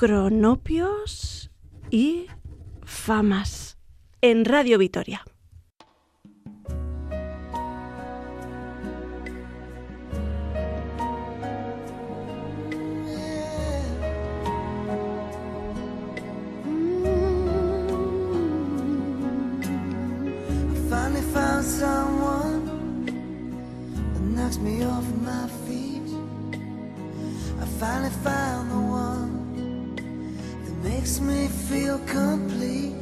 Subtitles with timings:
[0.00, 1.50] cronopios
[1.90, 2.26] y
[2.86, 3.76] famas
[4.22, 5.22] en Radio Vitoria.
[21.34, 22.64] found someone
[24.14, 26.02] that knocks me off my feet.
[27.60, 28.89] I finally found the
[31.00, 32.92] makes me feel complete.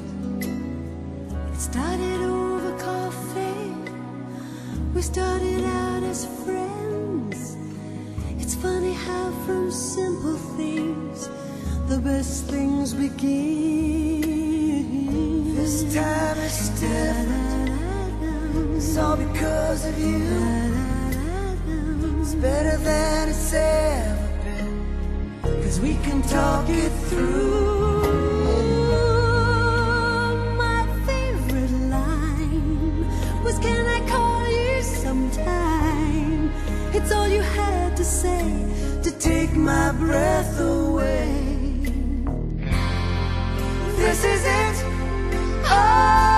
[1.52, 3.74] It started over coffee.
[4.94, 7.56] We started out as friends.
[8.38, 11.28] It's funny how from simple things
[11.88, 14.22] the best things begin.
[15.56, 17.72] This time it's different.
[18.76, 20.22] It's all because of you.
[22.20, 25.62] It's better than it's ever been.
[25.62, 27.77] Cause we can talk it through.
[38.08, 38.64] Say
[39.02, 41.28] to take my breath away.
[43.96, 44.76] This is it.
[45.66, 46.37] Oh,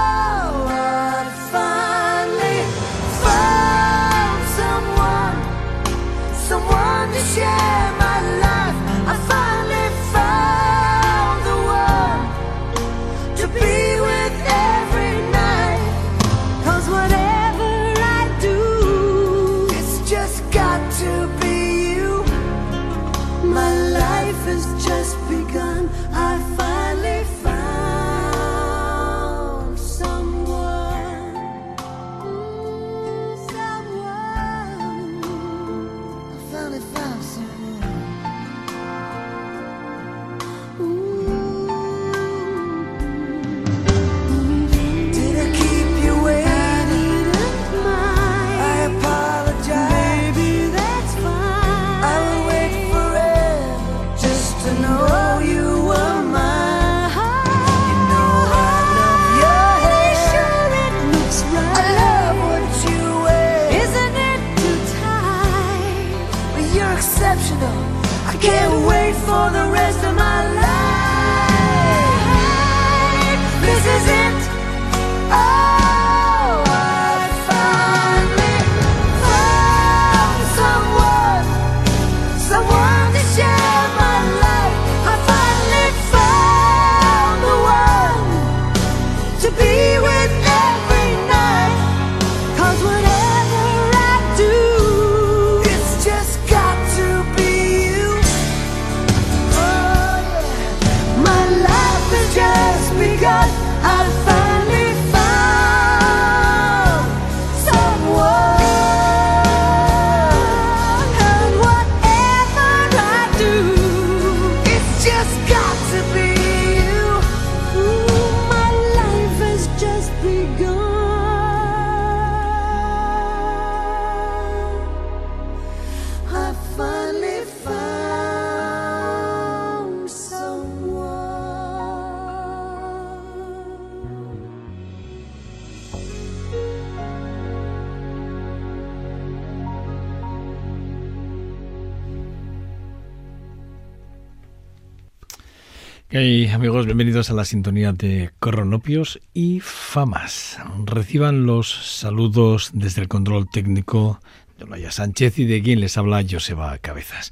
[146.12, 150.58] Hey, amigos, bienvenidos a la sintonía de Cronopios y Famas.
[150.84, 154.20] Reciban los saludos desde el control técnico
[154.58, 157.30] de Olaya Sánchez y de quien les habla Joseba Cabezas.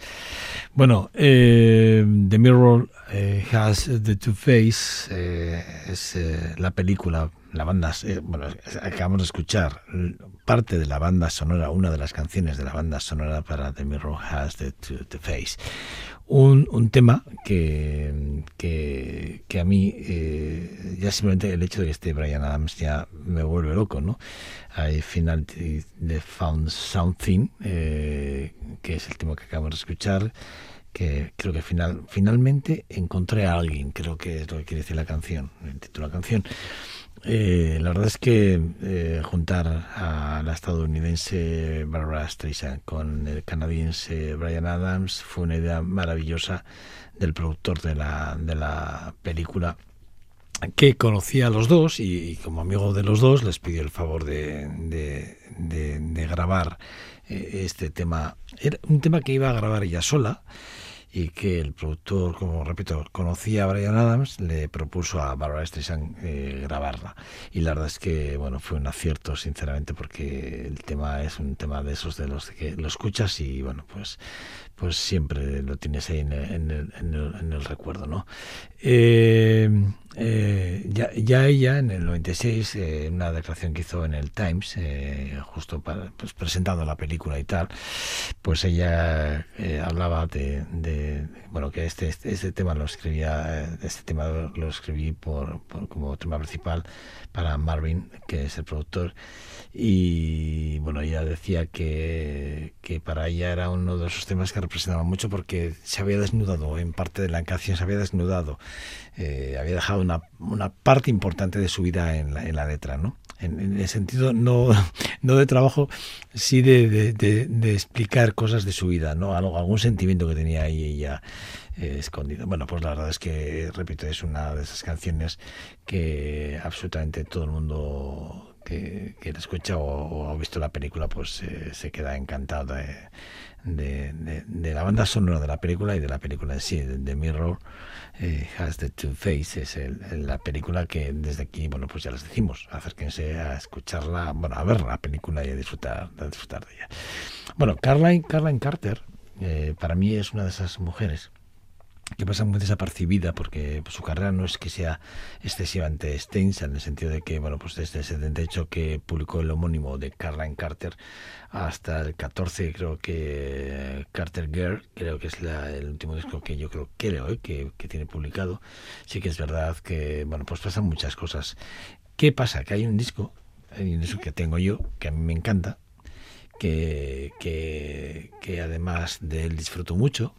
[0.75, 6.17] Bueno, eh, The Mirror eh, Has the Two Face eh, es
[6.57, 8.47] la película, la banda, bueno,
[8.81, 9.83] acabamos de escuchar
[10.45, 13.85] parte de la banda sonora, una de las canciones de la banda sonora para The
[13.85, 15.57] Mirror Has the Two Face.
[16.31, 21.93] Un, un tema que, que, que a mí eh, ya simplemente el hecho de que
[21.93, 24.19] esté Brian Adams ya me vuelve loco, ¿no?
[24.75, 28.53] Hay final de Found Something, eh,
[28.83, 30.35] que es el tema que acabamos de escuchar,
[30.93, 34.97] que creo que final, finalmente encontré a alguien, creo que es lo que quiere decir
[34.97, 36.45] la canción, el título de la canción.
[37.25, 44.35] Eh, la verdad es que eh, juntar a la estadounidense Barbara Streisand con el canadiense
[44.35, 46.65] Brian Adams fue una idea maravillosa
[47.19, 49.77] del productor de la, de la película
[50.75, 54.25] que conocía a los dos y, como amigo de los dos les pidió el favor
[54.25, 56.79] de, de, de, de grabar
[57.29, 58.37] eh, este tema.
[58.59, 60.43] Era un tema que iba a grabar ella sola
[61.13, 66.17] y que el productor, como repito, conocía a Brian Adams, le propuso a Barbara Streisand
[66.23, 67.17] eh, grabarla.
[67.53, 71.57] Y la verdad es que, bueno, fue un acierto, sinceramente, porque el tema es un
[71.57, 74.19] tema de esos de los que lo escuchas y, bueno, pues
[74.79, 78.27] pues siempre lo tienes ahí en el, en el, recuerdo, ¿no?
[78.81, 79.69] Eh,
[80.15, 80.48] eh,
[81.17, 85.81] ya, ella en el 96, eh, una declaración que hizo en el Times, eh, justo
[85.81, 87.69] para, pues, presentando la película y tal,
[88.43, 94.03] pues ella eh, hablaba de, de, bueno, que este, este, este, tema lo escribía, este
[94.03, 94.25] tema
[94.55, 96.85] lo escribí por, por, como tema principal
[97.33, 99.15] para Marvin, que es el productor,
[99.73, 105.03] y bueno, ella decía que, que para ella era uno de esos temas que representaba
[105.05, 108.59] mucho porque se había desnudado, en parte de la canción se había desnudado,
[109.19, 112.97] eh, había dejado una, una, parte importante de su vida en la, en la letra,
[112.97, 113.17] ¿no?
[113.41, 114.69] En, el sentido no,
[115.23, 115.89] no de trabajo,
[116.35, 119.35] sí de, de, de, de, explicar cosas de su vida, ¿no?
[119.35, 121.21] Algún sentimiento que tenía ahí ella
[121.77, 122.47] eh, escondido.
[122.47, 125.41] Bueno, pues la verdad es que, repito, es una de esas canciones
[125.85, 131.09] que absolutamente todo el mundo que, que la escucha o, o, ha visto la película,
[131.09, 132.85] pues eh, se queda encantado de,
[133.77, 136.81] de, de, de, la banda sonora de la película y de la película en sí,
[136.81, 137.59] de, de Mirror
[138.21, 142.11] eh, Has the Two Faces, es el, la película que desde aquí, bueno, pues ya
[142.11, 146.67] les decimos, acérquense a escucharla, bueno, a ver la película y a disfrutar, a disfrutar
[146.67, 146.89] de ella.
[147.57, 149.03] Bueno, Caroline, Caroline Carter,
[149.41, 151.31] eh, para mí es una de esas mujeres
[152.17, 155.01] que pasa muy desapercibida porque su carrera no es que sea
[155.43, 159.51] excesivamente extensa en el sentido de que bueno pues desde el 78 que publicó el
[159.51, 160.97] homónimo de Caroline Carter
[161.51, 166.57] hasta el 14 creo que Carter Girl creo que es la, el último disco que
[166.57, 168.61] yo creo creo eh, que, que tiene publicado
[169.07, 171.57] sí que es verdad que bueno pues pasan muchas cosas
[172.17, 172.65] ¿qué pasa?
[172.65, 173.33] que hay un disco
[173.77, 175.79] hay un disco que tengo yo que a mí me encanta
[176.59, 180.35] que, que, que además de él disfruto mucho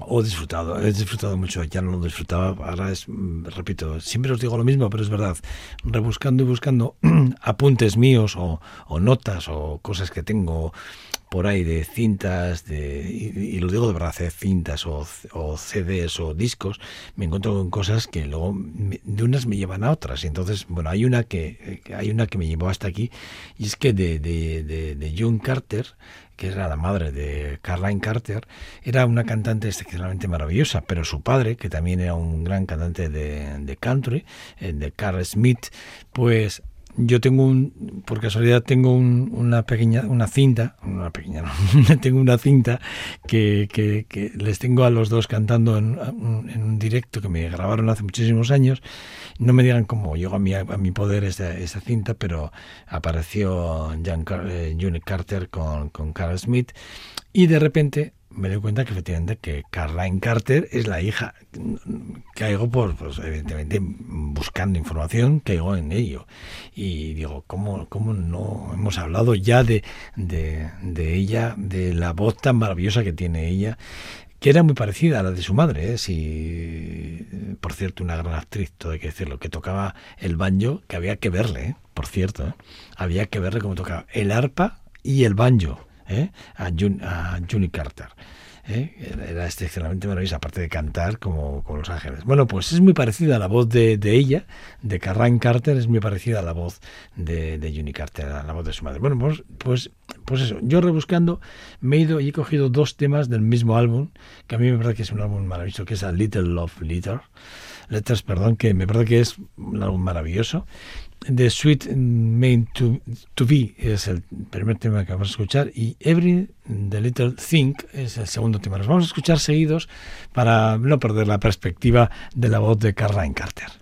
[0.00, 3.06] o disfrutado, he disfrutado mucho, ya no lo disfrutaba, ahora es,
[3.44, 5.36] repito, siempre os digo lo mismo, pero es verdad,
[5.84, 6.96] rebuscando y buscando
[7.42, 10.72] apuntes míos o, o notas o cosas que tengo
[11.32, 15.56] por ahí de cintas, de, y, y lo digo de verdad, de cintas o, o,
[15.56, 16.78] CDs o discos,
[17.16, 20.24] me encuentro con cosas que luego me, de unas me llevan a otras.
[20.24, 23.10] Y entonces, bueno, hay una que, hay una que me llevó hasta aquí,
[23.56, 25.86] y es que de, de, de, de June Carter,
[26.36, 28.46] que era la madre de Caroline Carter,
[28.82, 33.58] era una cantante excepcionalmente maravillosa, pero su padre, que también era un gran cantante de,
[33.58, 34.26] de country,
[34.60, 35.68] de Carl Smith,
[36.12, 36.62] pues
[36.96, 41.44] yo tengo un, por casualidad tengo un, una pequeña, una cinta, una pequeña,
[42.02, 42.80] tengo una cinta
[43.26, 47.88] que, que, les tengo a los dos cantando en, en, un directo que me grabaron
[47.88, 48.82] hace muchísimos años.
[49.38, 52.52] No me digan cómo llegó a mi, a mi poder esa, esa cinta, pero
[52.86, 56.72] apareció Jan, eh, June Carter con, con Carl Smith
[57.32, 61.34] y de repente me doy cuenta que efectivamente que Caroline Carter es la hija.
[62.34, 66.26] Caigo por, pues evidentemente, buscando información, caigo en ello.
[66.74, 69.82] Y digo, ¿cómo, cómo no hemos hablado ya de,
[70.16, 73.78] de, de ella, de la voz tan maravillosa que tiene ella?
[74.40, 75.98] que era muy parecida a la de su madre, ¿eh?
[75.98, 77.28] si,
[77.60, 81.14] por cierto, una gran actriz, todo hay que decirlo, que tocaba el banjo, que había
[81.14, 81.76] que verle, ¿eh?
[81.94, 82.54] por cierto, ¿eh?
[82.96, 86.32] había que verle cómo tocaba el arpa y el banjo ¿eh?
[86.56, 88.08] a, Jun, a Junie Carter.
[88.68, 88.94] ¿eh?
[89.28, 92.24] Era excepcionalmente maravillosa, aparte de cantar como, como, Los Ángeles.
[92.24, 94.46] Bueno, pues es muy parecida a la voz de, ella,
[94.82, 96.80] de Caroline Carter, es muy parecida a la voz
[97.16, 99.00] de, de Junie Carter, a la voz de su madre.
[99.00, 99.90] Bueno, pues, pues,
[100.24, 101.40] pues eso, yo rebuscando
[101.80, 104.10] me he ido y he cogido dos temas del mismo álbum,
[104.46, 106.80] que a mí me parece que es un álbum maravilloso, que es A Little Love
[106.82, 107.20] Letter.
[107.88, 110.66] Letters, perdón, que me parece que es un álbum maravilloso.
[111.26, 113.00] The Sweet Main to,
[113.34, 117.74] to Be es el primer tema que vamos a escuchar y Every the Little Thing
[117.92, 118.78] es el segundo tema.
[118.78, 119.88] Los vamos a escuchar seguidos
[120.32, 123.81] para no perder la perspectiva de la voz de Caroline Carter.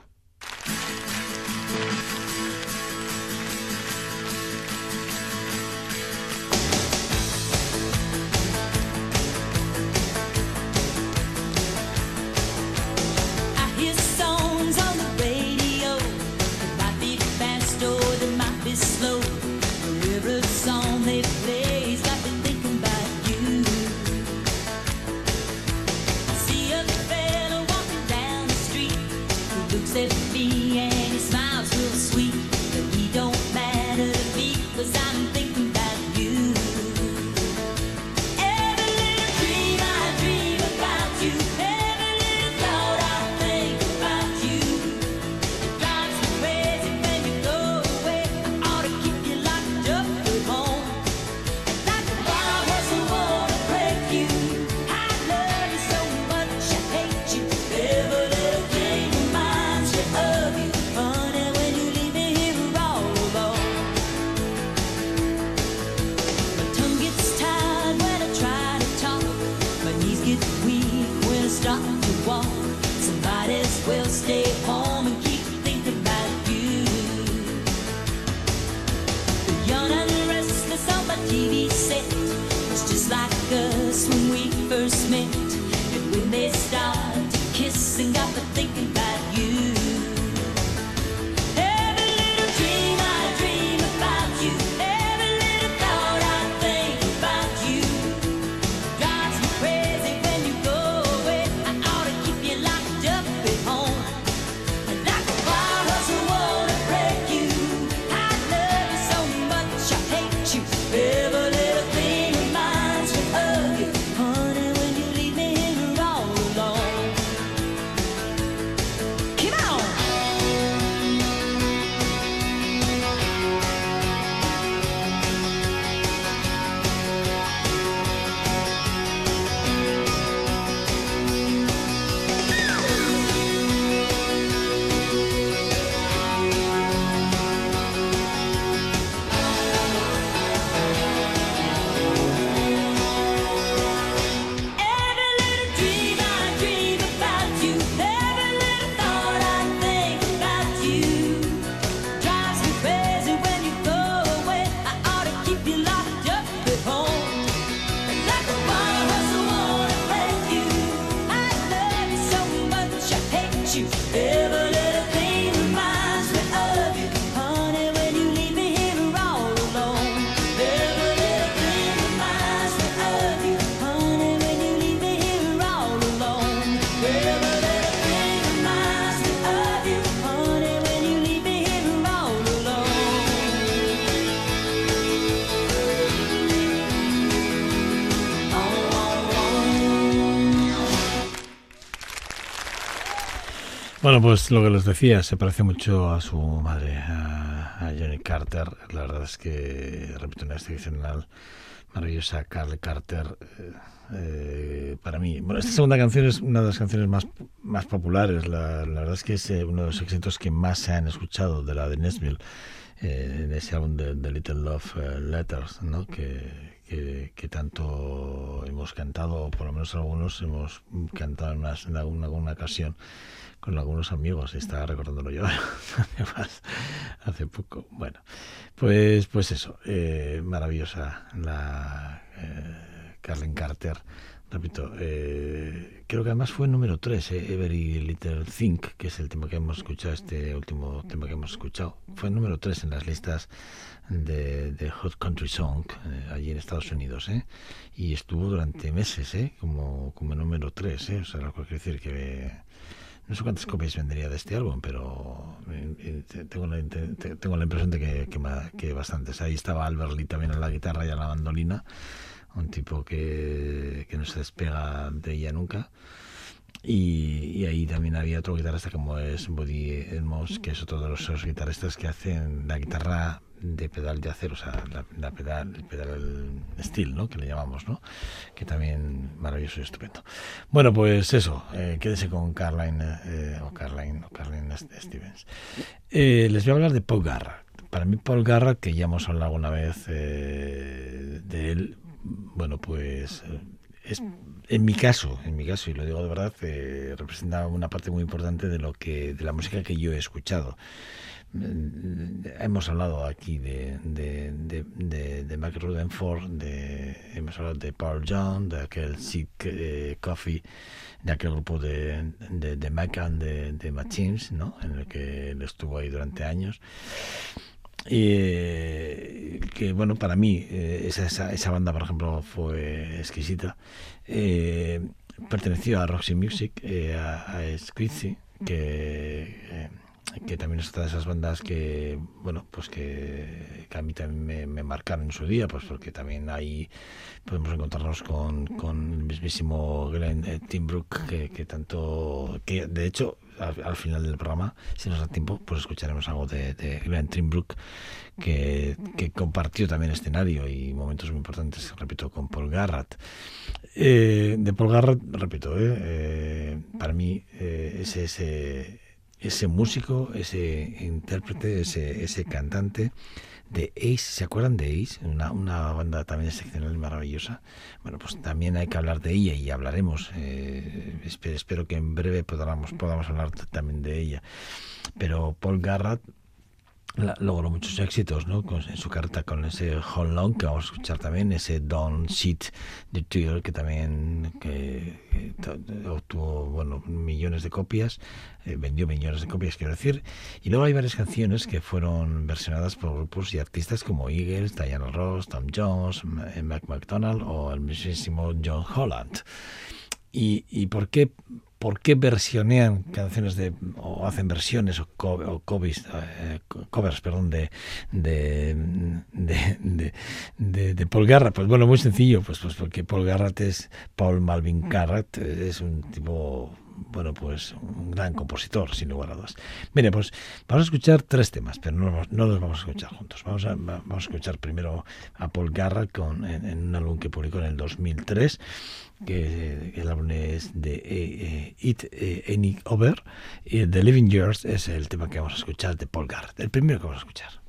[194.11, 198.19] Bueno, pues lo que les decía, se parece mucho a su madre, a, a Johnny
[198.19, 198.67] Carter.
[198.91, 201.29] La verdad es que, repito, una excepcional,
[201.93, 203.37] maravillosa Carly Carter.
[203.57, 203.71] eh,
[204.11, 207.25] eh, para mí, bueno, esta segunda canción es una de las canciones más,
[207.63, 208.49] más populares.
[208.49, 211.63] La, verdad es que es eh, uno de los éxitos que más se han escuchado
[211.63, 212.37] de la de Nesmith,
[213.01, 216.05] eh, en ese álbum de, de Little Love eh, Letters, ¿no?
[216.05, 220.83] que, que, que tanto hemos cantado, o por lo menos algunos hemos
[221.13, 222.97] cantado en, alguna, ocasión
[223.61, 225.45] con algunos amigos, y estaba recordándolo yo
[226.15, 226.61] además
[227.23, 227.87] hace poco.
[227.91, 228.19] Bueno,
[228.75, 233.97] pues, pues eso, eh, maravillosa la eh, Carlin Carter.
[234.51, 239.29] Repito, eh, creo que además fue número 3, eh, Every Little Think, que es el
[239.29, 241.97] tema que hemos escuchado, este último tema que hemos escuchado.
[242.15, 243.47] Fue número 3 en las listas
[244.09, 247.45] de, de Hot Country Song eh, allí en Estados Unidos, ¿eh?
[247.95, 249.53] Y estuvo durante meses, ¿eh?
[249.61, 251.19] Como, número 3, ¿eh?
[251.21, 252.51] O sea, lo que quiere decir que
[253.29, 257.07] no sé cuántas copias vendería de este álbum, pero eh, eh, te- tengo la, te-
[257.15, 259.39] te- tengo la impresión de que, que, que bastantes.
[259.39, 261.85] Ahí estaba Albert Lee también en la guitarra y en la bandolina,
[262.55, 265.89] un tipo que, que no se despega de ella nunca.
[266.83, 271.09] Y, y ahí también había otro guitarrista como es Buddy Edmonds, que es otro de
[271.09, 275.75] los, guitarristas que hacen la guitarra de pedal de acero, o sea, la, la pedal,
[275.75, 277.29] el pedal steel, ¿no?
[277.29, 278.01] Que le llamamos, ¿no?
[278.55, 280.23] Que también maravilloso y estupendo.
[280.71, 285.45] Bueno, pues eso, eh, quédese con Carline, eh, o Carline, o Carline Stevens.
[286.09, 287.61] Eh, les voy a hablar de Paul Garrett.
[287.91, 293.43] Para mí Paul Garrett, que ya hemos hablado alguna vez eh, de él, bueno, pues
[294.03, 294.21] es
[294.71, 298.09] en mi caso, en mi caso, y lo digo de verdad, eh, representa una parte
[298.09, 300.77] muy importante de lo que, de la música que yo he escuchado.
[301.51, 307.91] Mm, Hemos hablado aquí de, de, de, de, de Mac Rutherford, de, hemos hablado de
[307.91, 310.63] Paul John, de aquel Sick eh, Coffee,
[311.23, 314.77] de aquel grupo de, de, de Mac and de, de Machines, ¿no?
[314.81, 316.79] en el que él estuvo ahí durante años.
[318.05, 323.77] Eh, que bueno, para mí eh, esa, esa, banda, por ejemplo, fue exquisita.
[324.25, 325.01] Eh,
[325.49, 327.61] perteneció a Roxy Music, eh, a, a
[328.65, 329.89] que, eh,
[330.45, 334.83] que también es otra de esas bandas que, bueno, pues que, a mí también me,
[334.83, 336.89] marcaron en su día, pues porque también ahí
[337.45, 343.83] podemos encontrarnos con, con el mismísimo Glenn eh, Timbrook, que tanto, que de hecho al,
[343.83, 347.75] al final del programa, si nos da tiempo, pues escucharemos algo de, de Glenn Timbrook,
[348.39, 348.97] que,
[349.33, 353.17] compartió también escenario y momentos muy importantes, repito, con Paul Garrett.
[353.95, 358.99] Eh, de Paul Garrett, repito, eh, eh, para mí eh, ese, ese,
[359.39, 363.11] ese músico, ese intérprete, ese, ese cantante
[363.71, 365.25] de Ace, ¿se acuerdan de Ace?
[365.25, 367.61] Una, una banda también excepcional y maravillosa.
[368.03, 370.31] Bueno, pues también hay que hablar de ella y hablaremos.
[370.35, 374.43] Eh, espero, espero, que en breve podamos, podamos hablar también de ella.
[375.17, 376.21] Pero Paul Garrett
[377.15, 378.63] la, logró muchos éxitos ¿no?
[378.63, 382.29] con, en su carta con ese Hold Long que vamos a escuchar también, ese Don't
[382.29, 382.65] Shit
[383.11, 385.55] de Twitter que también que,
[386.09, 388.19] obtuvo bueno, millones de copias,
[388.65, 390.23] eh, vendió millones de copias quiero decir,
[390.61, 395.11] y luego hay varias canciones que fueron versionadas por grupos y artistas como Eagles, Diana
[395.11, 399.39] Ross, Tom Jones, Mac McDonald o el mismísimo John Holland.
[400.31, 401.31] ¿Y, y por qué
[401.81, 406.59] por qué versionean canciones de o hacen versiones o, co o covers, eh,
[406.91, 407.71] covers perdón de
[408.11, 408.75] de,
[409.33, 410.13] de, de,
[410.59, 414.41] de, de Paul Garrett pues bueno muy sencillo pues pues porque Paul Garrett es Paul
[414.41, 416.71] Malvin Garrett es un tipo
[417.09, 419.55] bueno, pues un gran compositor, sin lugar a dudas.
[419.93, 420.31] Mire, pues
[420.67, 423.43] vamos a escuchar tres temas, pero no, no los vamos a escuchar juntos.
[423.43, 427.29] Vamos a, vamos a escuchar primero a Paul Garrett con, en, en, un álbum que
[427.29, 428.59] publicó en el 2003,
[429.25, 433.23] que el álbum es de eh, eh, It eh, Any Over,
[433.65, 436.69] y The Living Years es el tema que vamos a escuchar de Paul Garrett, el
[436.69, 437.61] primero que vamos a escuchar.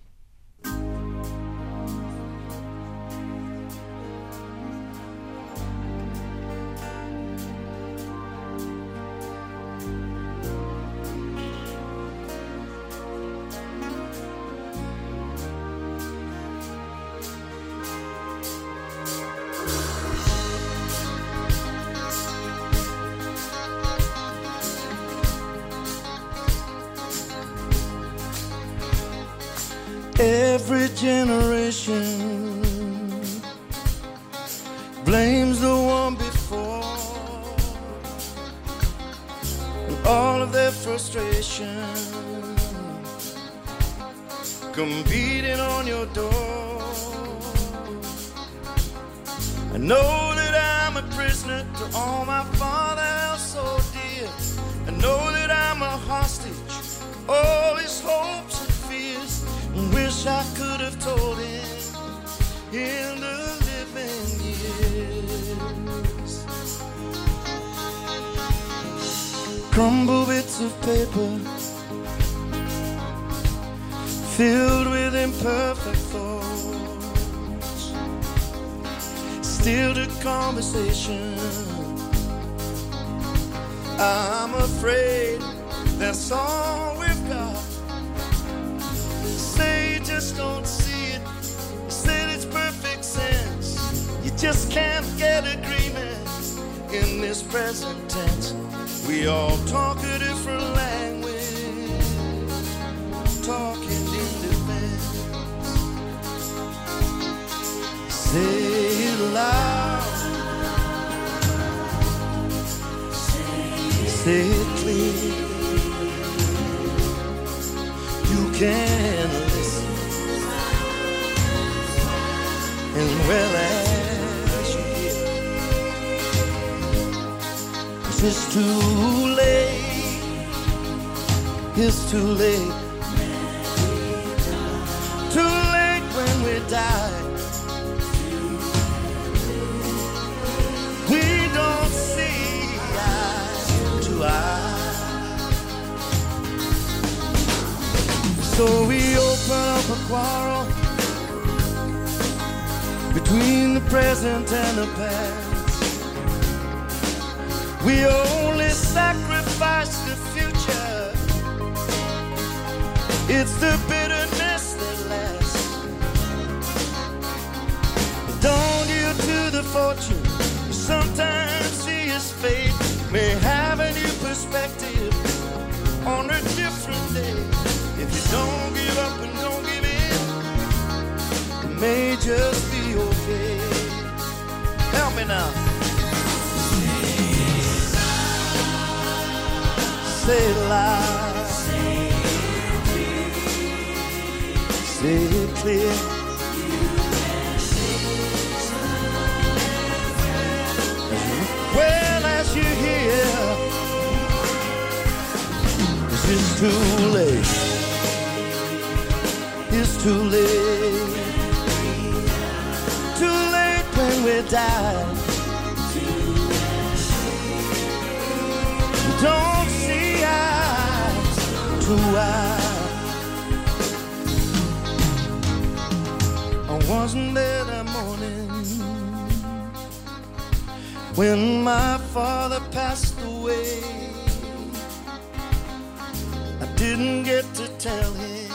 [97.50, 98.54] Present tense.
[99.06, 102.04] We all talk a different language,
[103.44, 105.06] talking in defense.
[108.08, 108.54] Say
[109.08, 110.02] it loud.
[114.06, 115.52] Say it clear.
[118.32, 118.91] You can
[128.24, 128.60] it's too
[129.34, 130.22] late.
[131.74, 132.72] It's too late.
[135.32, 137.20] Too late when we die.
[141.10, 144.82] We don't see eye to eye.
[148.56, 150.66] So we open up a quarrel
[153.14, 155.41] between the present and the past.
[157.84, 161.10] We only sacrifice the future.
[163.28, 165.82] It's the bitterness that lasts.
[168.40, 170.22] Don't yield to the fortune.
[170.68, 172.72] You sometimes see his fate
[173.10, 175.12] may have a new perspective
[176.06, 177.34] on a different day.
[178.00, 179.84] If you don't give up and don't give
[181.66, 182.71] in, may just
[190.32, 191.46] Say it loud.
[194.96, 195.92] Say it clear.
[201.76, 203.26] Well, as you hear,
[206.08, 206.82] this is too
[207.16, 207.52] late.
[209.78, 211.12] It's too late.
[213.20, 215.21] Too late when we die.
[221.98, 222.82] Eye.
[226.68, 228.48] I wasn't there that morning
[231.14, 233.82] when my father passed away.
[236.60, 238.50] I didn't get to tell him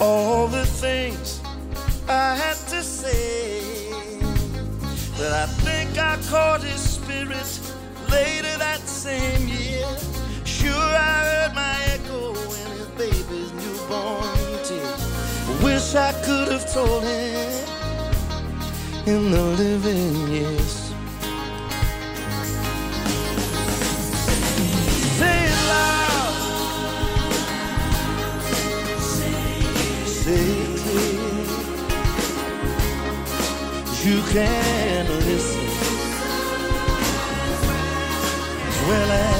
[0.00, 1.40] all the things
[2.08, 3.60] I had to say.
[5.18, 7.60] But I think I caught his spirit
[8.10, 9.59] later that same year.
[10.96, 15.02] Heard my echo in his baby's newborn tears.
[15.62, 17.50] Wish I could have told him
[19.06, 20.92] in the living years.
[25.18, 26.34] Say it loud.
[30.06, 31.20] Say it clear.
[34.04, 35.66] You can listen
[38.68, 39.39] as well as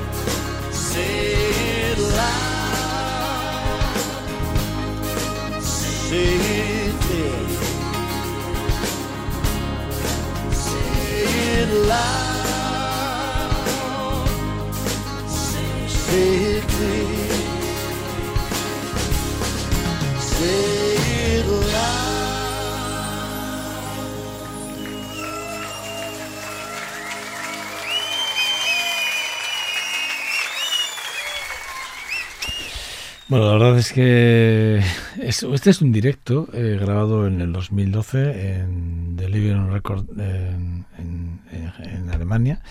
[33.31, 34.81] Bueno, la verdad es que
[35.21, 40.85] es- este es un directo eh, grabado en el 2012 en The Living Record en,
[40.97, 42.61] en- Alemania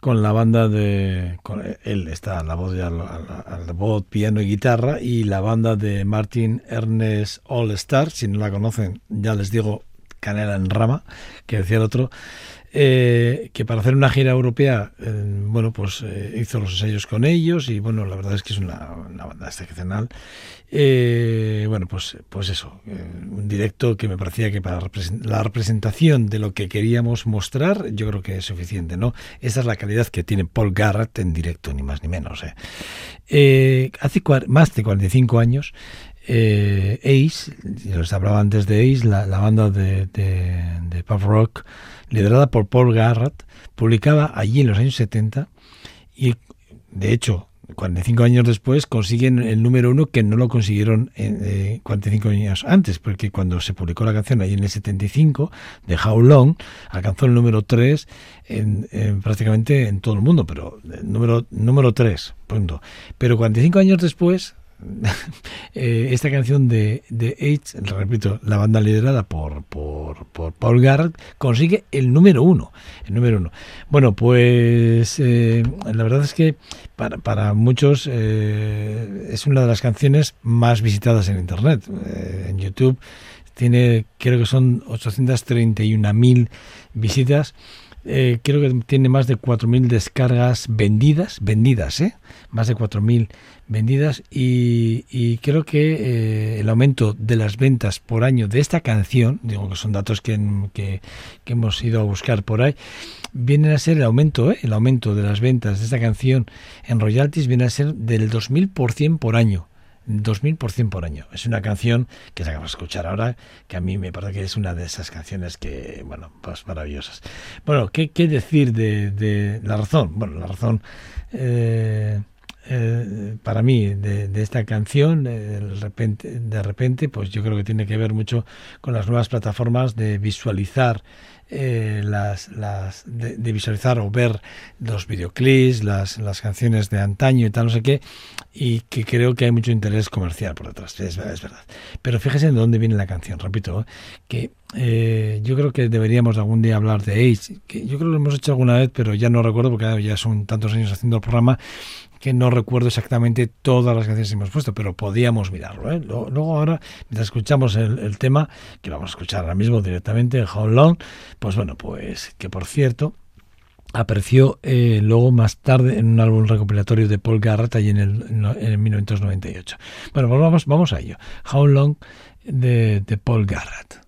[0.00, 5.24] con la banda de con él está la voz la voz piano y guitarra y
[5.24, 9.82] la banda de Martin Ernest All Star si no la conocen ya les digo
[10.20, 11.04] canela en rama
[11.46, 12.10] que decía el otro
[12.72, 17.24] eh, que para hacer una gira europea, eh, bueno, pues eh, hizo los ensayos con
[17.24, 20.08] ellos y bueno, la verdad es que es una, una banda excepcional.
[20.70, 24.80] Eh, bueno, pues, pues eso, eh, un directo que me parecía que para
[25.22, 29.14] la representación de lo que queríamos mostrar, yo creo que es suficiente, ¿no?
[29.40, 32.44] Esa es la calidad que tiene Paul Garrett en directo, ni más ni menos.
[33.30, 33.90] ¿eh?
[34.00, 35.72] Hace más de 45 años,
[36.28, 41.64] Ace, les hablaba antes de Ace, la, la banda de, de, de pop rock,
[42.10, 43.44] liderada por Paul Garrett,
[43.74, 45.48] publicaba allí en los años 70
[46.16, 46.34] y,
[46.90, 52.30] de hecho, 45 años después consiguen el número uno que no lo consiguieron eh, 45
[52.30, 55.52] años antes, porque cuando se publicó la canción allí en el 75
[55.86, 56.56] de How Long,
[56.90, 58.08] alcanzó el número 3
[58.46, 62.80] en, en prácticamente en todo el mundo, pero eh, número número 3, punto.
[63.18, 64.54] Pero 45 años después
[65.74, 71.84] esta canción de, de H, repito, la banda liderada por, por, por Paul Garrett, consigue
[71.92, 72.72] el número uno.
[73.06, 73.52] El número uno.
[73.90, 76.56] Bueno, pues eh, la verdad es que
[76.96, 81.84] para, para muchos eh, es una de las canciones más visitadas en Internet.
[82.06, 82.98] Eh, en YouTube
[83.54, 86.48] tiene, creo que son 831.000
[86.94, 87.54] visitas.
[88.10, 92.14] Eh, creo que tiene más de 4.000 descargas vendidas, vendidas, ¿eh?
[92.48, 93.28] Más de 4.000
[93.66, 98.80] vendidas y, y creo que eh, el aumento de las ventas por año de esta
[98.80, 100.40] canción, digo que son datos que,
[100.72, 101.02] que,
[101.44, 102.76] hemos ido a buscar por ahí,
[103.34, 104.58] viene a ser el aumento, ¿eh?
[104.62, 106.46] el aumento de las ventas de esta canción
[106.86, 109.68] en royalties viene a ser del 2000% por año.
[110.08, 111.26] 2000% por año.
[111.32, 114.42] Es una canción que se acaba de escuchar ahora, que a mí me parece que
[114.42, 117.22] es una de esas canciones que, bueno, pues maravillosas.
[117.64, 120.12] Bueno, ¿qué, qué decir de, de, la razón?
[120.14, 120.82] Bueno, la razón
[121.32, 122.20] eh,
[122.70, 127.64] eh, para mí de, esta canción, eh, de, repente, de repente, pues yo creo que
[127.64, 128.44] tiene que ver mucho
[128.80, 131.02] con las nuevas plataformas de visualizar
[131.50, 132.50] eh, las,
[133.06, 134.40] de, visualizar o ver
[134.80, 138.00] los videoclips, las, las canciones de antaño y tal, no sé qué,
[138.52, 141.64] y que creo que hay mucho interés comercial por detrás, es, es verdad.
[142.02, 143.86] Pero fíjese de dónde viene la canción, repito,
[144.26, 148.12] que eh, yo creo que deberíamos algún día hablar de Age, que yo creo que
[148.12, 151.16] lo hemos hecho alguna vez, pero ya no recuerdo porque ya son tantos años haciendo
[151.16, 151.58] el programa
[152.20, 155.90] que no recuerdo exactamente todas las canciones que hemos puesto, pero podíamos mirarlo.
[155.90, 156.00] ¿eh?
[156.00, 158.48] Luego, ahora, mientras escuchamos el, tema,
[158.80, 160.98] que vamos a escuchar ahora mismo directamente, How Long,
[161.38, 163.14] pues bueno, pues que por cierto,
[163.92, 168.22] apareció eh, luego más tarde en un álbum recopilatorio de Paul Garrett allí en el,
[168.22, 169.76] en el 1998.
[170.12, 171.16] Bueno, pues vamos, vamos a ello.
[171.52, 171.96] How Long
[172.44, 174.00] de, de Paul Garrett.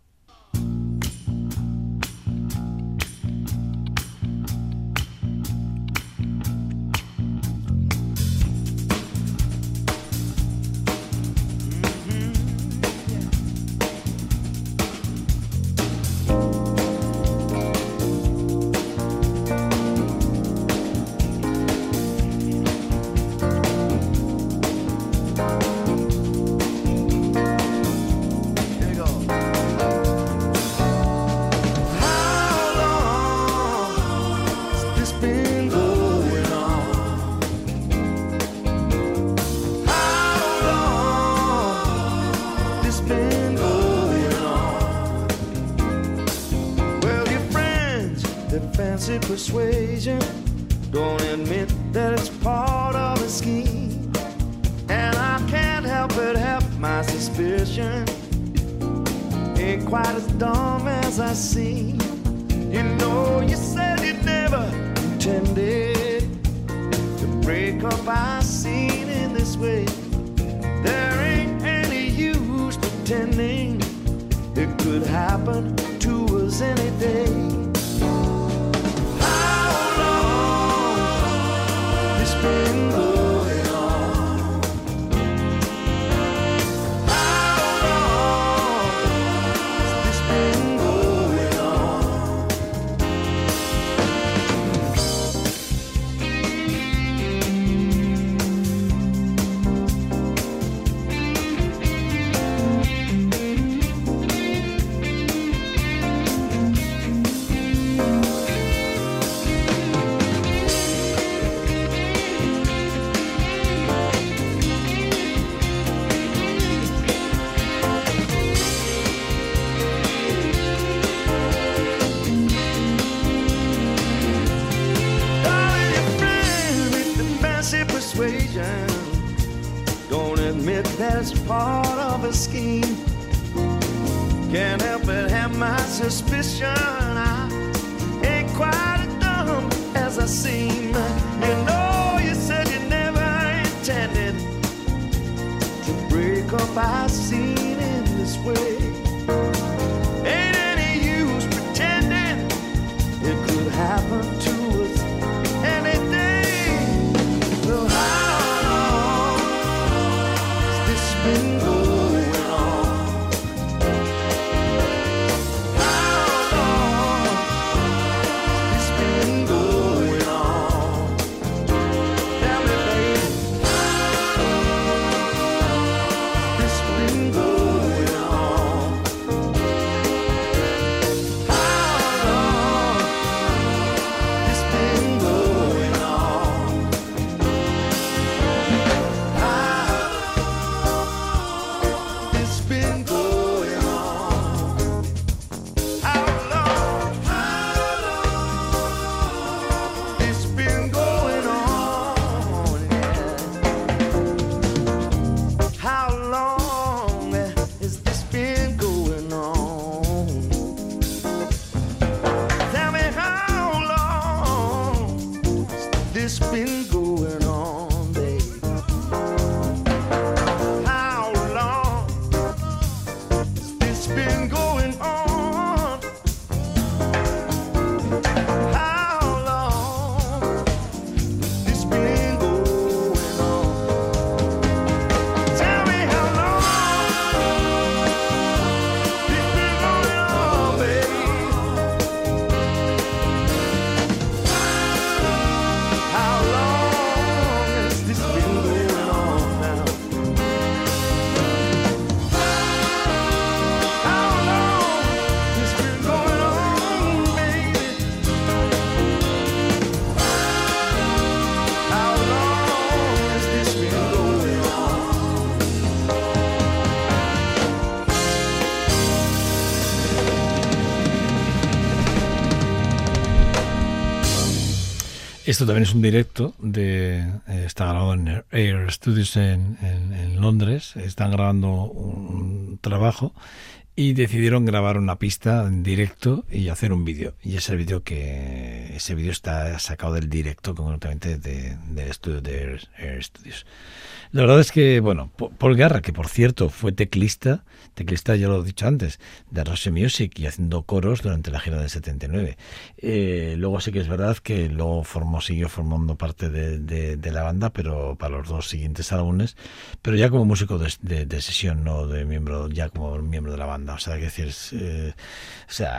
[275.50, 279.76] Esto también es un directo de eh, está grabado en Air Studios en,
[280.40, 280.94] Londres.
[280.94, 283.34] Están grabando un trabajo
[283.96, 287.34] y decidieron grabar una pista en directo y hacer un vídeo.
[287.42, 292.78] Y ese vídeo que ese vídeo está sacado del directo concretamente de- del estudio de
[292.98, 293.66] Air, Studios.
[294.32, 298.60] La verdad es que, bueno, Paul Garra, que por cierto fue teclista, teclista ya lo
[298.62, 299.18] he dicho antes,
[299.50, 302.56] de Rush Music y haciendo coros durante la gira del 79.
[302.98, 307.70] Eh, luego sí que es verdad que luego formó, siguió formando parte de, la banda,
[307.70, 309.56] pero para los dos siguientes álbumes,
[310.02, 313.66] pero ya como músico de, de- sesión, no de miembro, ya como miembro de la
[313.66, 313.94] banda.
[313.94, 315.12] O sea, que decir, eh,
[315.68, 315.98] o sea,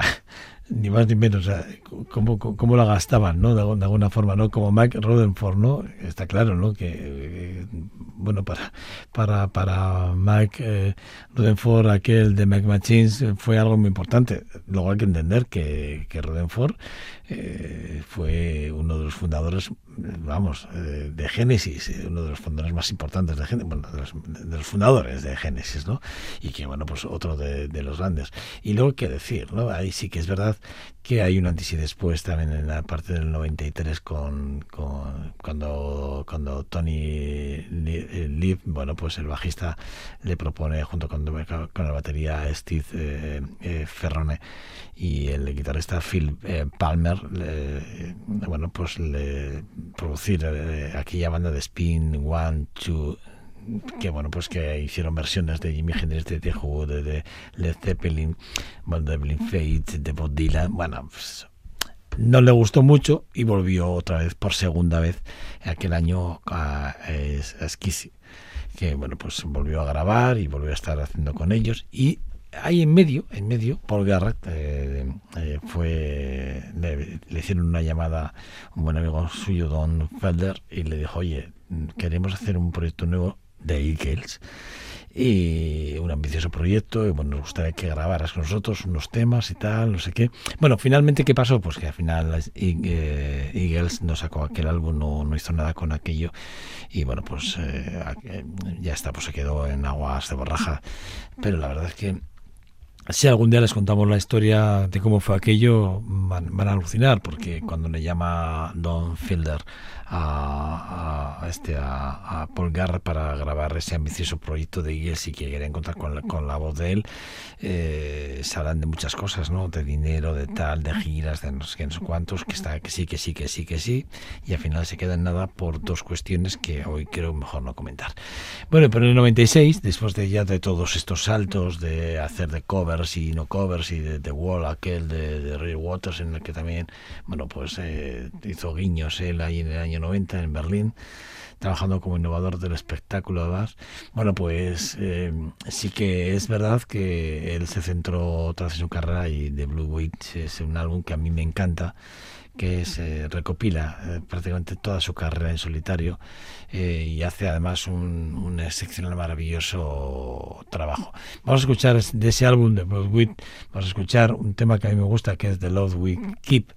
[0.71, 1.65] ni más ni menos, o sea,
[2.09, 3.53] cómo, cómo la gastaban, ¿no?
[3.53, 4.49] De, alguna forma, ¿no?
[4.49, 5.83] Como Mike Rodenford, ¿no?
[6.01, 6.73] Está claro, ¿no?
[6.73, 7.67] Que, eh,
[8.15, 8.71] bueno, para,
[9.11, 10.95] para, para Mike
[11.35, 14.43] eh, aquel de Mike Machines, eh, fue algo muy importante.
[14.67, 16.75] Luego hay que entender que, que Rodenford
[17.29, 19.71] eh, fue uno de los fundadores,
[20.19, 23.99] vamos, eh, de Génesis, eh, uno de los fundadores más importantes de Génesis, bueno, de
[23.99, 26.01] los, de los fundadores de Génesis, ¿no?
[26.41, 28.31] Y que, bueno, pues otro de, de los grandes.
[28.61, 29.69] Y luego, ¿qué decir, no?
[29.69, 30.57] Ahí sí que es verdad
[31.03, 36.25] que hay un antes y después también en la parte del 93 con, con cuando,
[36.27, 39.77] cuando Tony Lee, eh, bueno, pues el bajista
[40.23, 44.39] le propone junto con, con la batería Steve eh, eh, Ferrone
[44.95, 47.17] y el guitarrista Phil eh, Palmer,
[48.27, 49.63] bueno, pues le
[49.95, 53.17] producir eh, aquella banda de Spin One, Two,
[53.99, 57.23] que bueno, pues que hicieron versiones de Jimi Hendrix, de The Who, de,
[57.55, 58.35] Led Zeppelin,
[58.85, 61.47] de Blind Fate, de Bob Dylan, bueno, pues
[62.17, 65.21] no le gustó mucho y volvió otra vez por segunda vez
[65.63, 67.67] aquel año a, a
[68.77, 71.85] que bueno pues volvió a grabar y volvió a estar haciendo con ellos.
[71.91, 72.19] Y
[72.51, 78.33] ahí en medio en medio Paul Garrett eh, eh, fue le, le hicieron una llamada
[78.75, 81.53] un buen amigo suyo Don Felder y le dijo oye
[81.97, 84.39] queremos hacer un proyecto nuevo de Eagles.
[85.13, 89.55] Y un ambicioso proyecto y bueno nos gustaría que grabaras con nosotros unos temas y
[89.55, 90.31] tal no sé qué.
[90.59, 95.25] Bueno finalmente qué pasó pues que al final eh, Eagles no sacó aquel álbum no,
[95.25, 96.31] no hizo nada con aquello.
[96.89, 98.45] Y bueno pues eh, eh,
[98.79, 100.81] ya está pues se quedó en aguas de borraja.
[101.41, 102.21] Pero la verdad es que
[103.11, 107.21] Si algún día les contamos la historia de cómo fue aquello, van, van a alucinar,
[107.21, 109.61] porque cuando le llama Don Fielder
[110.13, 115.31] a, a este a, a Paul Garrett para grabar ese ambicioso proyecto de Eagles y
[115.31, 117.03] que quieren contar con la, con la voz de él,
[117.59, 119.69] eh, se hablan de muchas cosas, ¿no?
[119.69, 122.79] De dinero, de tal, de giras, de no sé qué, no sé cuántos, que está
[122.79, 124.05] que sí, que sí, que sí, que sí,
[124.45, 127.73] y al final se queda en nada por dos cuestiones que hoy creo mejor no
[127.73, 128.13] comentar.
[128.69, 132.61] Bueno, pero en el 96, después de ya de todos estos saltos de hacer de
[133.01, 136.41] covers y no covers y de The Wall, aquel de, de Ray Waters, en el
[136.41, 136.87] que también,
[137.25, 140.93] bueno, pues eh, hizo guiños él ahí en el año 90 en Berlín,
[141.59, 143.75] trabajando como innovador del espectáculo además.
[144.13, 145.33] Bueno, pues eh,
[145.67, 150.35] sí que es verdad que él se centró en su carrera y The Blue Witch
[150.35, 151.95] es un álbum que a mí me encanta
[152.57, 156.19] que se recopila eh, prácticamente toda su carrera en solitario
[156.71, 161.11] eh, y hace además un, excepcional maravilloso trabajo.
[161.43, 163.27] Vamos a escuchar es- de ese álbum de Broadway,
[163.71, 166.17] vamos a escuchar un tema que a mí me gusta que es The Love We
[166.41, 166.73] Keep.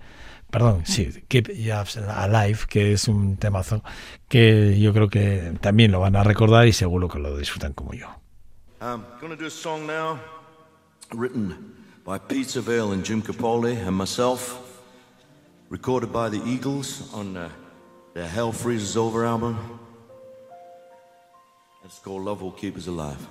[0.51, 3.83] Perdón, sí, Keep Jobs Alive, que es un temazo
[4.29, 7.93] que yo creo que también lo van a recordar y seguro que lo disfrutan como
[7.95, 8.07] yo.
[8.81, 10.19] I'm gonna do a song now
[11.13, 14.61] written by Pete Saville and Jim Capaldi and myself,
[15.75, 17.51] recorded by the Eagles on uh,
[18.15, 19.59] their Hell Freezes Over album.
[21.85, 23.27] It's called Love Will Keep Us Alive.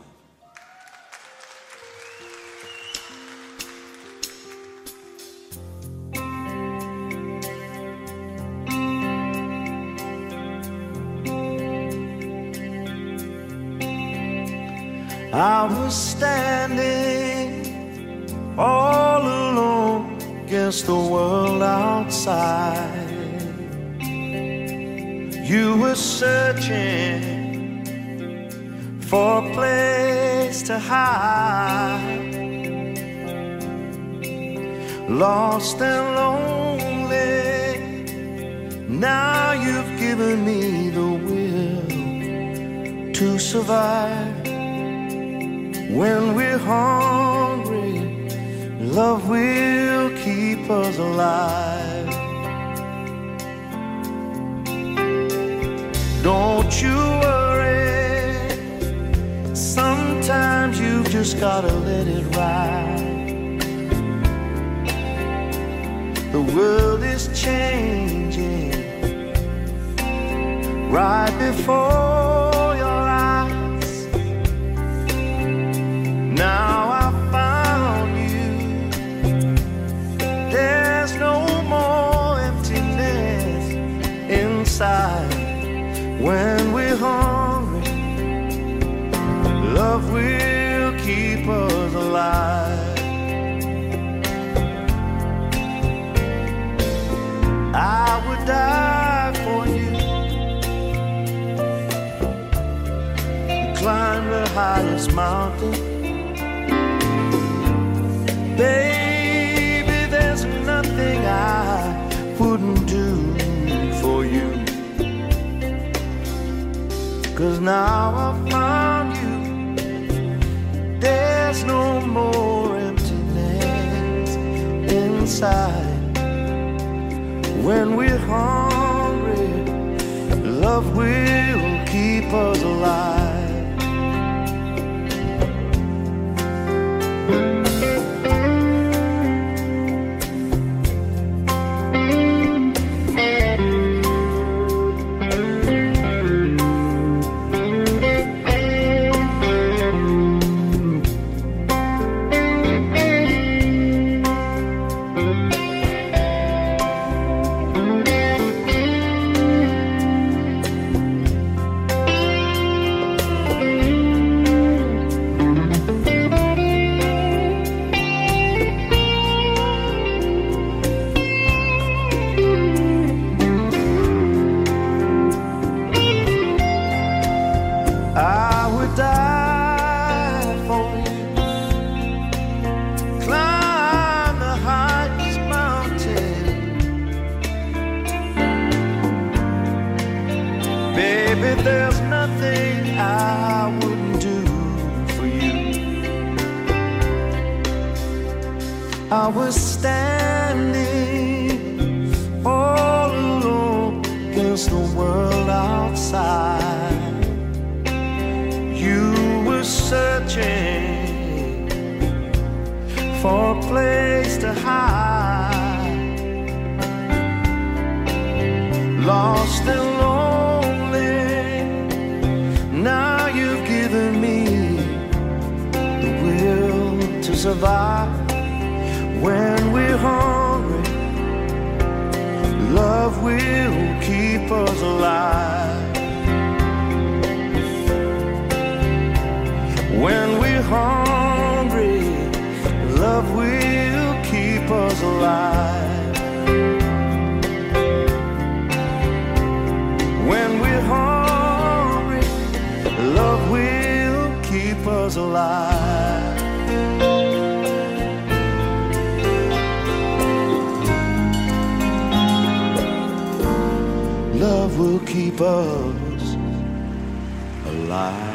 [15.32, 17.64] I was standing
[18.58, 19.13] alone
[20.54, 23.10] against the world outside.
[25.52, 27.24] You were searching
[29.02, 32.36] for a place to hide.
[35.10, 37.80] Lost and lonely.
[38.88, 41.88] Now you've given me the will
[43.14, 44.46] to survive.
[46.00, 47.98] When we're hungry,
[48.80, 52.10] love will keep us alive.
[56.24, 56.96] Don't you
[57.26, 58.56] worry,
[59.54, 63.60] sometimes you've just gotta let it ride.
[66.32, 68.72] The world is changing
[70.90, 72.23] right before
[86.24, 87.82] When we're hungry,
[89.74, 92.98] love will keep us alive.
[97.76, 99.92] I would die for you.
[103.76, 105.74] Climb the highest mountain.
[108.56, 109.03] Baby,
[117.36, 121.00] Cause now I've found you.
[121.00, 124.36] There's no more emptiness
[124.92, 126.18] inside.
[127.66, 129.48] When we're hungry,
[130.44, 133.23] love will keep us alive.
[227.44, 228.10] Survive.
[229.22, 230.82] When we're hungry,
[232.72, 235.98] love will keep us alive.
[240.04, 242.00] When we're hungry,
[243.04, 246.16] love will keep us alive.
[250.30, 252.26] When we're hungry,
[253.20, 255.73] love will keep us alive.
[265.34, 266.36] Keep us
[267.66, 268.34] alive.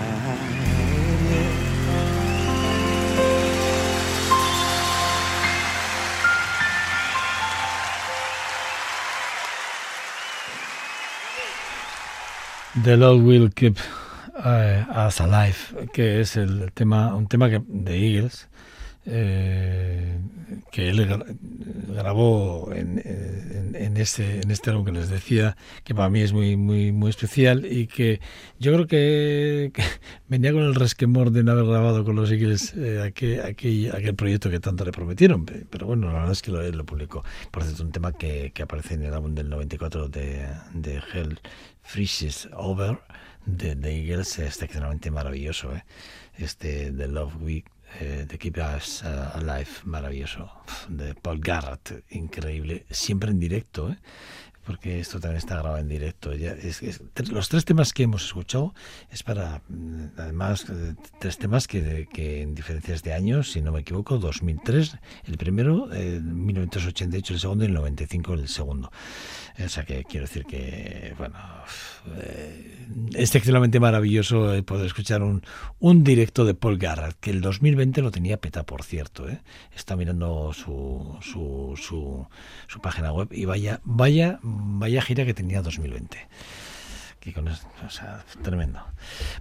[12.82, 13.78] The Lord Will Keep
[14.44, 18.47] eh, Us Alive, que es el tema, un tema que, de Eagles,
[19.08, 20.18] eh,
[20.70, 21.24] que él gra-
[21.94, 26.32] grabó en, en, en este, en este álbum que les decía, que para mí es
[26.32, 28.20] muy, muy, muy especial y que
[28.58, 29.72] yo creo que,
[30.28, 34.14] venía con el resquemor de no haber grabado con los Eagles eh, aquel, aquel, aquel
[34.14, 37.24] proyecto que tanto le prometieron, pe- pero bueno, la verdad es que lo, lo publicó.
[37.50, 41.40] Por cierto, un tema que, que aparece en el álbum del 94 de, de Hell
[41.82, 42.98] Freezes Over
[43.46, 45.74] de, de Eagles, es excepcionalmente maravilloso.
[45.74, 45.84] ¿eh?
[46.36, 47.64] Este The Love Week
[48.00, 50.50] eh, de Keep Us uh, Alive, maravilloso,
[50.88, 53.98] de Paul Garrett, increíble, siempre en directo, ¿eh?
[54.68, 56.30] Porque esto también está grabado en directo.
[57.30, 58.74] Los tres temas que hemos escuchado
[59.10, 62.06] es para, mm, además, eh, tres temas que,
[62.42, 67.64] en diferencias de años, si no me equivoco, 2003 el primero, eh, 1988 el segundo
[67.64, 68.92] y el 95 el segundo.
[69.64, 71.36] O sea que quiero decir que, bueno,
[72.16, 75.42] eh, es extremadamente maravilloso eh, poder escuchar un,
[75.80, 79.28] un directo de Paul Garrett, que el 2020 lo tenía peta, por cierto.
[79.28, 79.40] ¿eh?
[79.74, 82.26] Está mirando su, su, su,
[82.68, 86.18] su página web y vaya, vaya, vaya gira que tenía 2020.
[87.20, 87.48] Que con
[88.42, 88.80] tremendo.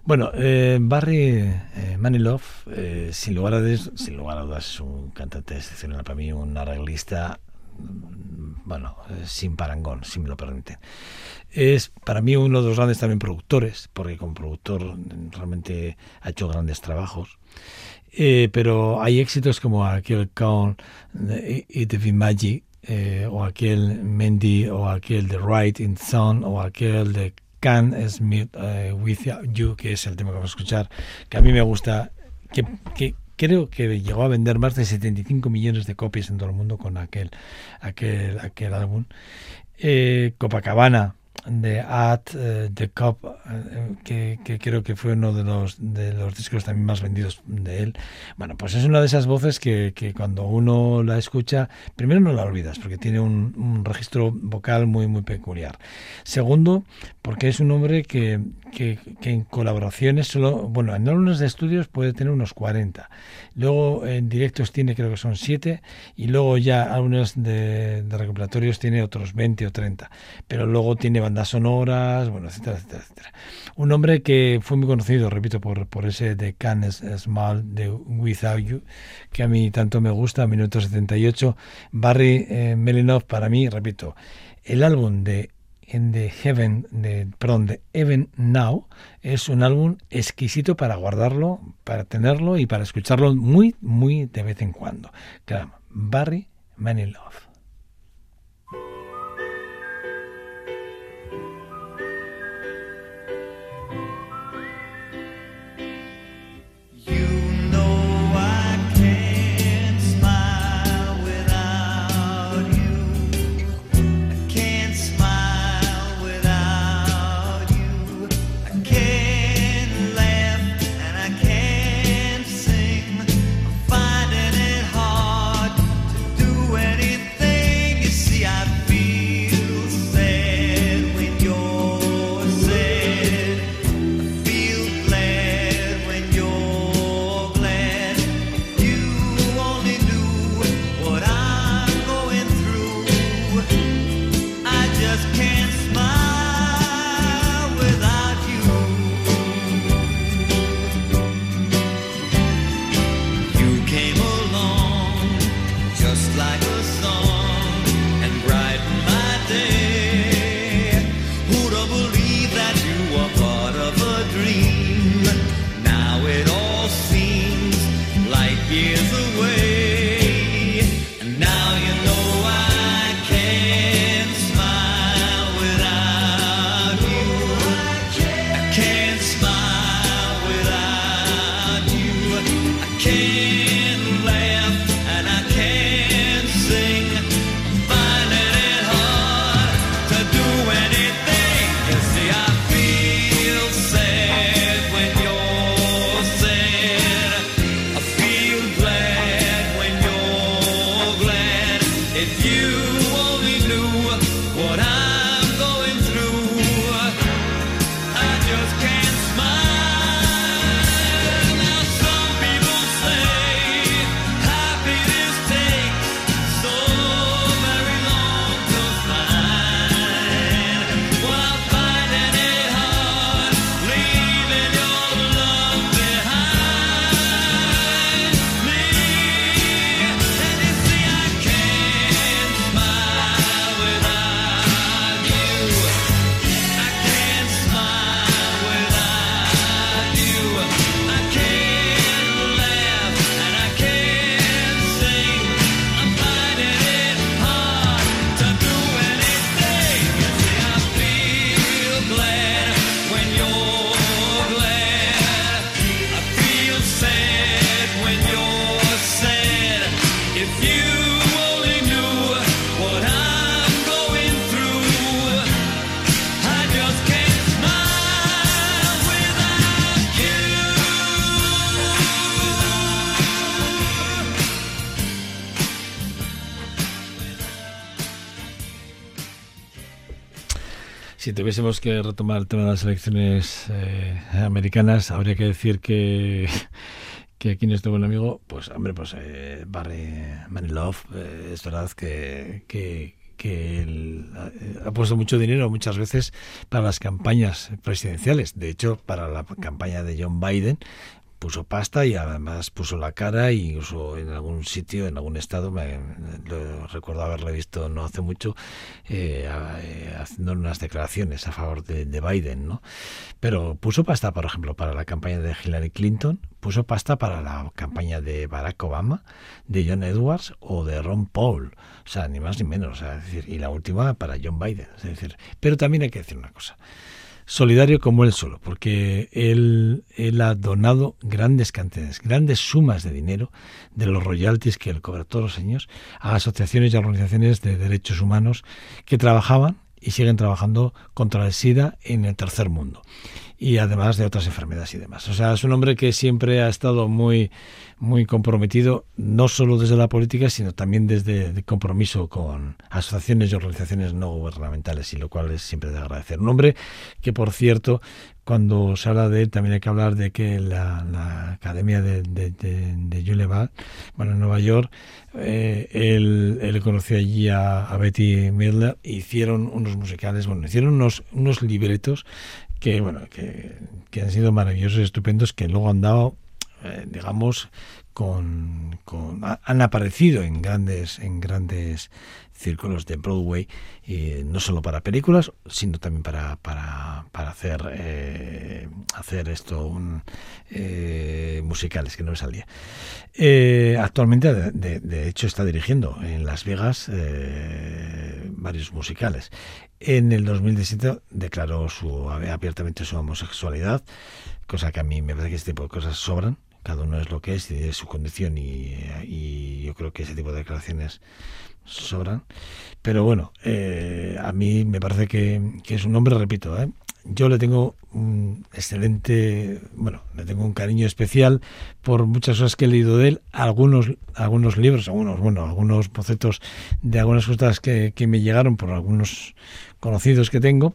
[0.04, 2.42] Bueno, eh, Barry eh, Manilow,
[2.72, 6.32] eh, sin, lugar a des- sin lugar a dudas, es un cantante excepcional para mí,
[6.34, 7.40] un arreglista
[7.78, 10.78] mm, bueno, eh, sin parangón, si me lo permiten.
[11.52, 14.98] Es para mí uno de los grandes también productores, porque como productor
[15.32, 17.38] realmente ha hecho grandes trabajos.
[18.52, 20.82] Pero hay éxitos como aquel Count
[21.70, 27.14] y The Magic, eh, o aquel Mendy, o aquel The Right in Sun, o aquel
[27.14, 29.20] de Can Smith eh, With
[29.52, 30.90] You, que es el tema que vamos a escuchar,
[31.30, 32.12] que a mí me gusta,
[32.54, 32.66] que,
[32.96, 36.56] que creo que llegó a vender más de 75 millones de copias en todo el
[36.56, 37.32] mundo con aquel,
[37.82, 39.06] aquel, aquel álbum.
[39.78, 45.44] Eh, Copacabana de At eh, the Cop, eh, que, que creo que fue uno de
[45.44, 47.98] los, de los discos también más vendidos de él.
[48.38, 52.34] Bueno, pues es una de esas voces que, que cuando uno la escucha, primero no
[52.34, 55.78] la olvidas, porque tiene un registro vocal muy, muy peculiar.
[56.24, 56.84] Segundo,
[57.22, 58.40] porque es un hombre que,
[58.72, 63.10] que, que en colaboraciones solo, bueno, en álbumes de estudios puede tener unos 40.
[63.56, 65.82] Luego en directos tiene creo que son 7
[66.16, 70.10] y luego ya álbumes de, de recopilatorios tiene otros 20 o 30.
[70.48, 73.34] Pero luego tiene bandas sonoras, bueno, etcétera, etcétera, etcétera.
[73.76, 78.60] Un hombre que fue muy conocido, repito, por, por ese de Can Small de Without
[78.60, 78.82] You,
[79.32, 81.58] que a mí tanto me gusta, minuto 78.
[81.92, 84.16] Barry eh, Melinoff, para mí, repito,
[84.64, 85.52] el álbum de
[85.88, 88.88] en The Heaven, de, perdón, de Even Now,
[89.22, 94.62] es un álbum exquisito para guardarlo, para tenerlo y para escucharlo muy, muy de vez
[94.62, 95.12] en cuando.
[95.46, 97.47] Claro, Barry Manilow.
[183.10, 183.77] I
[281.68, 286.48] Que retomar el tema de las elecciones eh, americanas, habría que decir que,
[287.38, 290.14] que aquí nuestro buen amigo, pues hombre, pues eh, Barry
[290.48, 296.32] Manilow, eh, es verdad que, que, que él eh, ha puesto mucho dinero muchas veces
[296.70, 298.58] para las campañas presidenciales.
[298.58, 300.80] De hecho, para la campaña de John Biden
[301.40, 305.72] puso pasta y además puso la cara y incluso en algún sitio, en algún estado,
[305.72, 306.00] me,
[306.92, 308.56] recuerdo haberle visto no hace mucho,
[309.08, 309.50] eh,
[309.82, 312.82] eh, haciendo unas declaraciones a favor de, de Biden, ¿no?
[313.40, 317.72] Pero puso pasta, por ejemplo, para la campaña de Hillary Clinton, puso pasta para la
[317.76, 319.24] campaña de Barack Obama,
[319.68, 321.76] de John Edwards o de Ron Paul,
[322.06, 325.04] o sea, ni más ni menos, o sea, y la última para John Biden, es
[325.04, 326.78] decir, pero también hay que decir una cosa,
[327.48, 330.04] solidario como él solo, porque él,
[330.42, 333.52] ha donado grandes cantidades, grandes sumas de dinero
[333.96, 335.88] de los royalties que él cobra todos los años
[336.20, 338.64] a asociaciones y organizaciones de derechos humanos
[339.06, 343.02] que trabajaban y siguen trabajando contra el SIDA en el tercer mundo
[343.58, 345.28] y además de otras enfermedades y demás.
[345.30, 347.52] O sea, es un hombre que siempre ha estado muy,
[347.98, 353.56] muy comprometido, no solo desde la política, sino también desde el compromiso con asociaciones y
[353.56, 356.40] organizaciones no gubernamentales, y lo cual es siempre de agradecer.
[356.40, 356.76] Un hombre
[357.22, 358.02] que, por cierto,
[358.44, 362.22] cuando se habla de él, también hay que hablar de que la, la Academia de,
[362.22, 363.70] de, de, de
[364.16, 364.90] bueno, en Nueva York,
[365.34, 371.24] eh, él, él conoció allí a, a Betty Midler, hicieron unos musicales, bueno, hicieron unos,
[371.34, 372.26] unos libretos
[372.80, 373.76] que bueno que,
[374.12, 376.36] que han sido maravillosos estupendos que luego han dado
[376.84, 377.70] eh, digamos
[378.14, 382.10] con, con ha- han aparecido en grandes en grandes
[382.58, 383.68] círculos de Broadway
[384.04, 390.24] y no solo para películas sino también para para, para hacer eh, hacer esto un,
[390.72, 392.66] eh, musicales que no me salía
[393.34, 399.52] Eh, actualmente de hecho está dirigiendo en Las Vegas eh, varios musicales
[400.00, 404.04] en el 2017 declaró su abiertamente su homosexualidad,
[404.68, 406.58] cosa que a mí me parece que este tipo de cosas sobran.
[406.84, 410.24] Cada uno es lo que es y es su condición y, y yo creo que
[410.24, 411.20] ese tipo de declaraciones
[411.88, 412.44] sobran.
[413.02, 416.90] Pero bueno, eh, a mí me parece que, que es un hombre, repito, ¿eh?
[417.34, 421.62] yo le tengo un excelente, bueno, le tengo un cariño especial
[422.02, 426.62] por muchas cosas que he leído de él, algunos, algunos libros, algunos, bueno, algunos bocetos
[427.02, 429.56] de algunas cosas que, que me llegaron por algunos
[430.00, 430.94] conocidos que tengo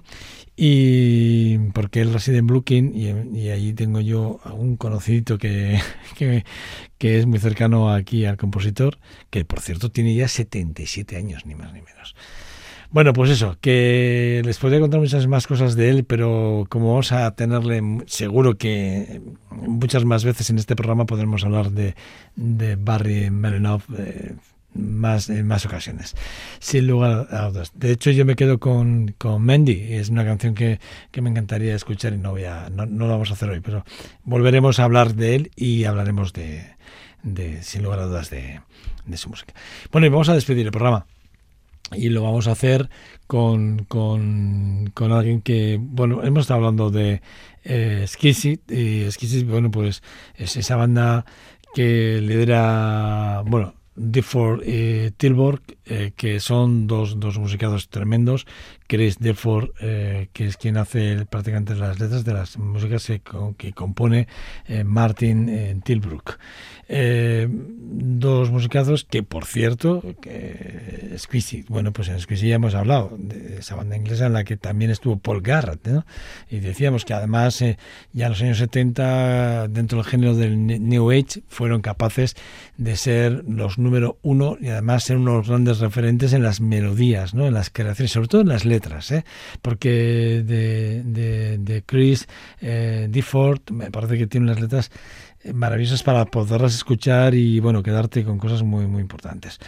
[0.57, 5.81] y porque él reside en Brooklyn y, allí tengo yo a un conocidito que,
[6.17, 8.99] que, es muy cercano aquí al compositor,
[9.31, 12.15] que por cierto tiene ya 77 años, ni más ni menos.
[12.91, 17.11] Bueno, pues eso, que les podría contar muchas más cosas de él, pero como vamos
[17.13, 21.95] a tenerle, seguro que muchas más veces en este programa podremos hablar de,
[22.37, 24.35] de Barry Melenoff, eh,
[24.75, 26.15] más en más ocasiones,
[26.59, 27.73] sin lugar a dudas.
[27.75, 31.75] De hecho, yo me quedo con, con Mendy, es una canción que, que me encantaría
[31.75, 33.85] escuchar y no, voy a, no, no lo vamos a hacer hoy, pero
[34.25, 36.65] volveremos a hablar de él y hablaremos de,
[37.23, 38.61] de sin lugar a dudas, de,
[39.05, 39.55] de su música.
[39.91, 41.07] Bueno, y vamos a despedir el programa
[41.95, 42.89] y lo vamos a hacer
[43.27, 47.21] con, con, con alguien que, bueno, hemos estado hablando de
[47.65, 50.03] eh, y Skizzy, bueno, pues
[50.35, 51.25] es esa banda
[51.75, 58.47] que lidera, bueno, Difford y Tilburg, eh, que son dos, dos musicados tremendos.
[58.87, 63.23] Chris Difford, eh, que es quien hace prácticamente las letras de las músicas que,
[63.57, 64.29] que compone
[64.67, 66.39] eh, Martin eh, Tilbrook.
[66.89, 73.15] Eh, dos musicazos que, por cierto, que Squeezy, bueno, pues en Squeezy ya hemos hablado
[73.19, 76.05] de esa banda inglesa en la que también estuvo Paul Garrett, ¿no?
[76.51, 77.79] Y decíamos que además eh,
[78.13, 82.35] ya en los años 70, dentro del género del ne- New Age, fueron capaces
[82.77, 87.47] de ser los número uno y además ser unos grandes referentes en las melodías, ¿no?
[87.47, 89.25] En las creaciones, sobre todo en las letras, ¿eh?
[89.61, 91.03] Porque de,
[91.59, 92.29] de, Chris
[92.61, 94.91] eh, Difford me parece que tiene unas letras
[95.53, 99.59] maravillosas para poderlas escuchar y bueno quedarte con cosas muy muy importantes.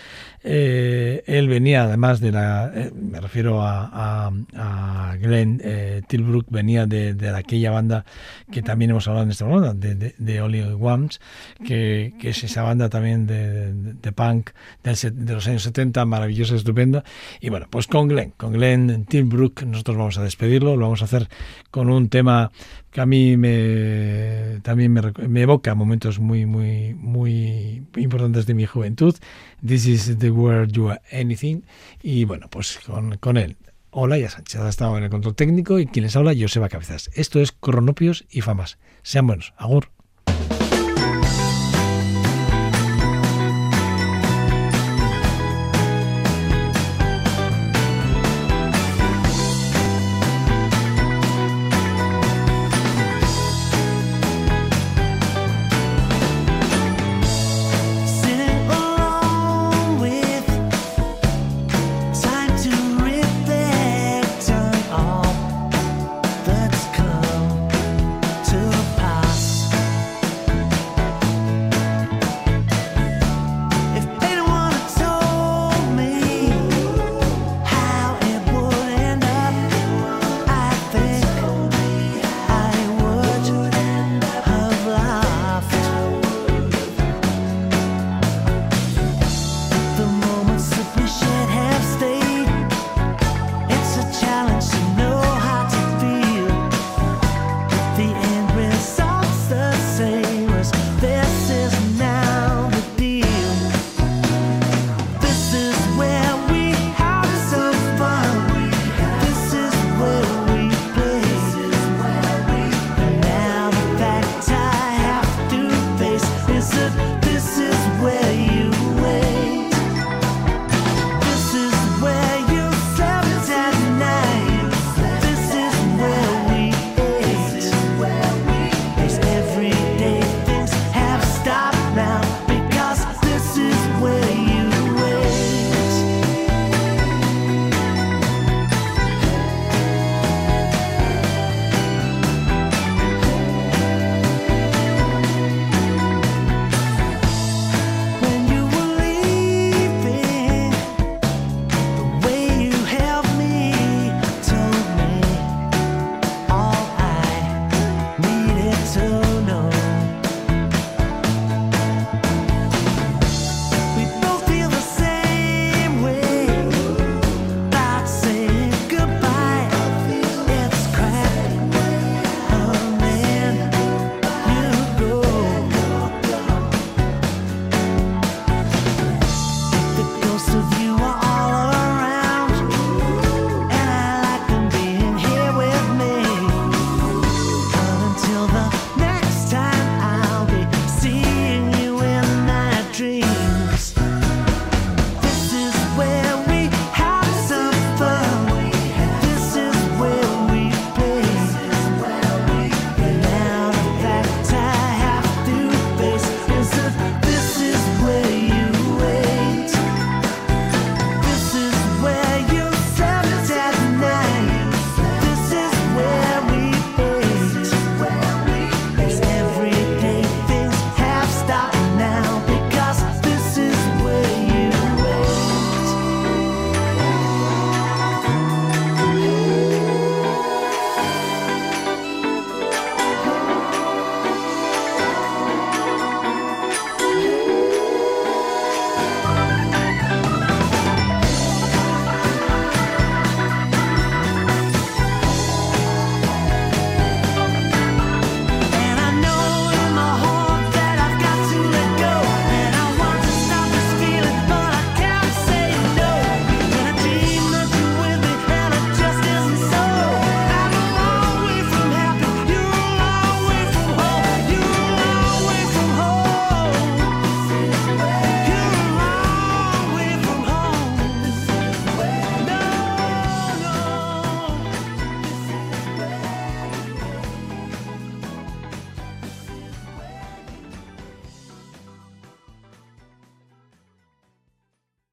[0.43, 6.87] Eh, él venía además de la eh, me refiero a, a, Glenn eh, Tilbrook venía
[6.87, 8.05] de, de aquella banda
[8.53, 11.21] que también hemos hablado en esta banda de, de, de Only Ones
[11.65, 14.51] que, que es esa banda también de, de, punk
[14.83, 14.97] del
[15.27, 17.05] de los años 70 maravillosa estupenda.
[17.41, 21.07] Y bueno pues con Glenn con Glenn Tilbrook nosotros vamos a despedirlo lo vamos a
[21.07, 21.29] hacer
[21.71, 22.53] con un tema
[22.95, 28.67] que a mí me también me, me evoca momentos muy muy muy importantes de mi
[28.67, 29.17] juventud
[29.67, 31.63] This is the word you are anything
[32.05, 33.57] y bueno pues con, con él
[33.97, 37.11] Hola, ya Sánchez ha estado en el control técnico y quien les habla, Joseba Cabezas.
[37.15, 38.77] Esto es Cronopios y Famas.
[39.05, 39.55] Sean buenos.
[39.57, 39.94] Agur.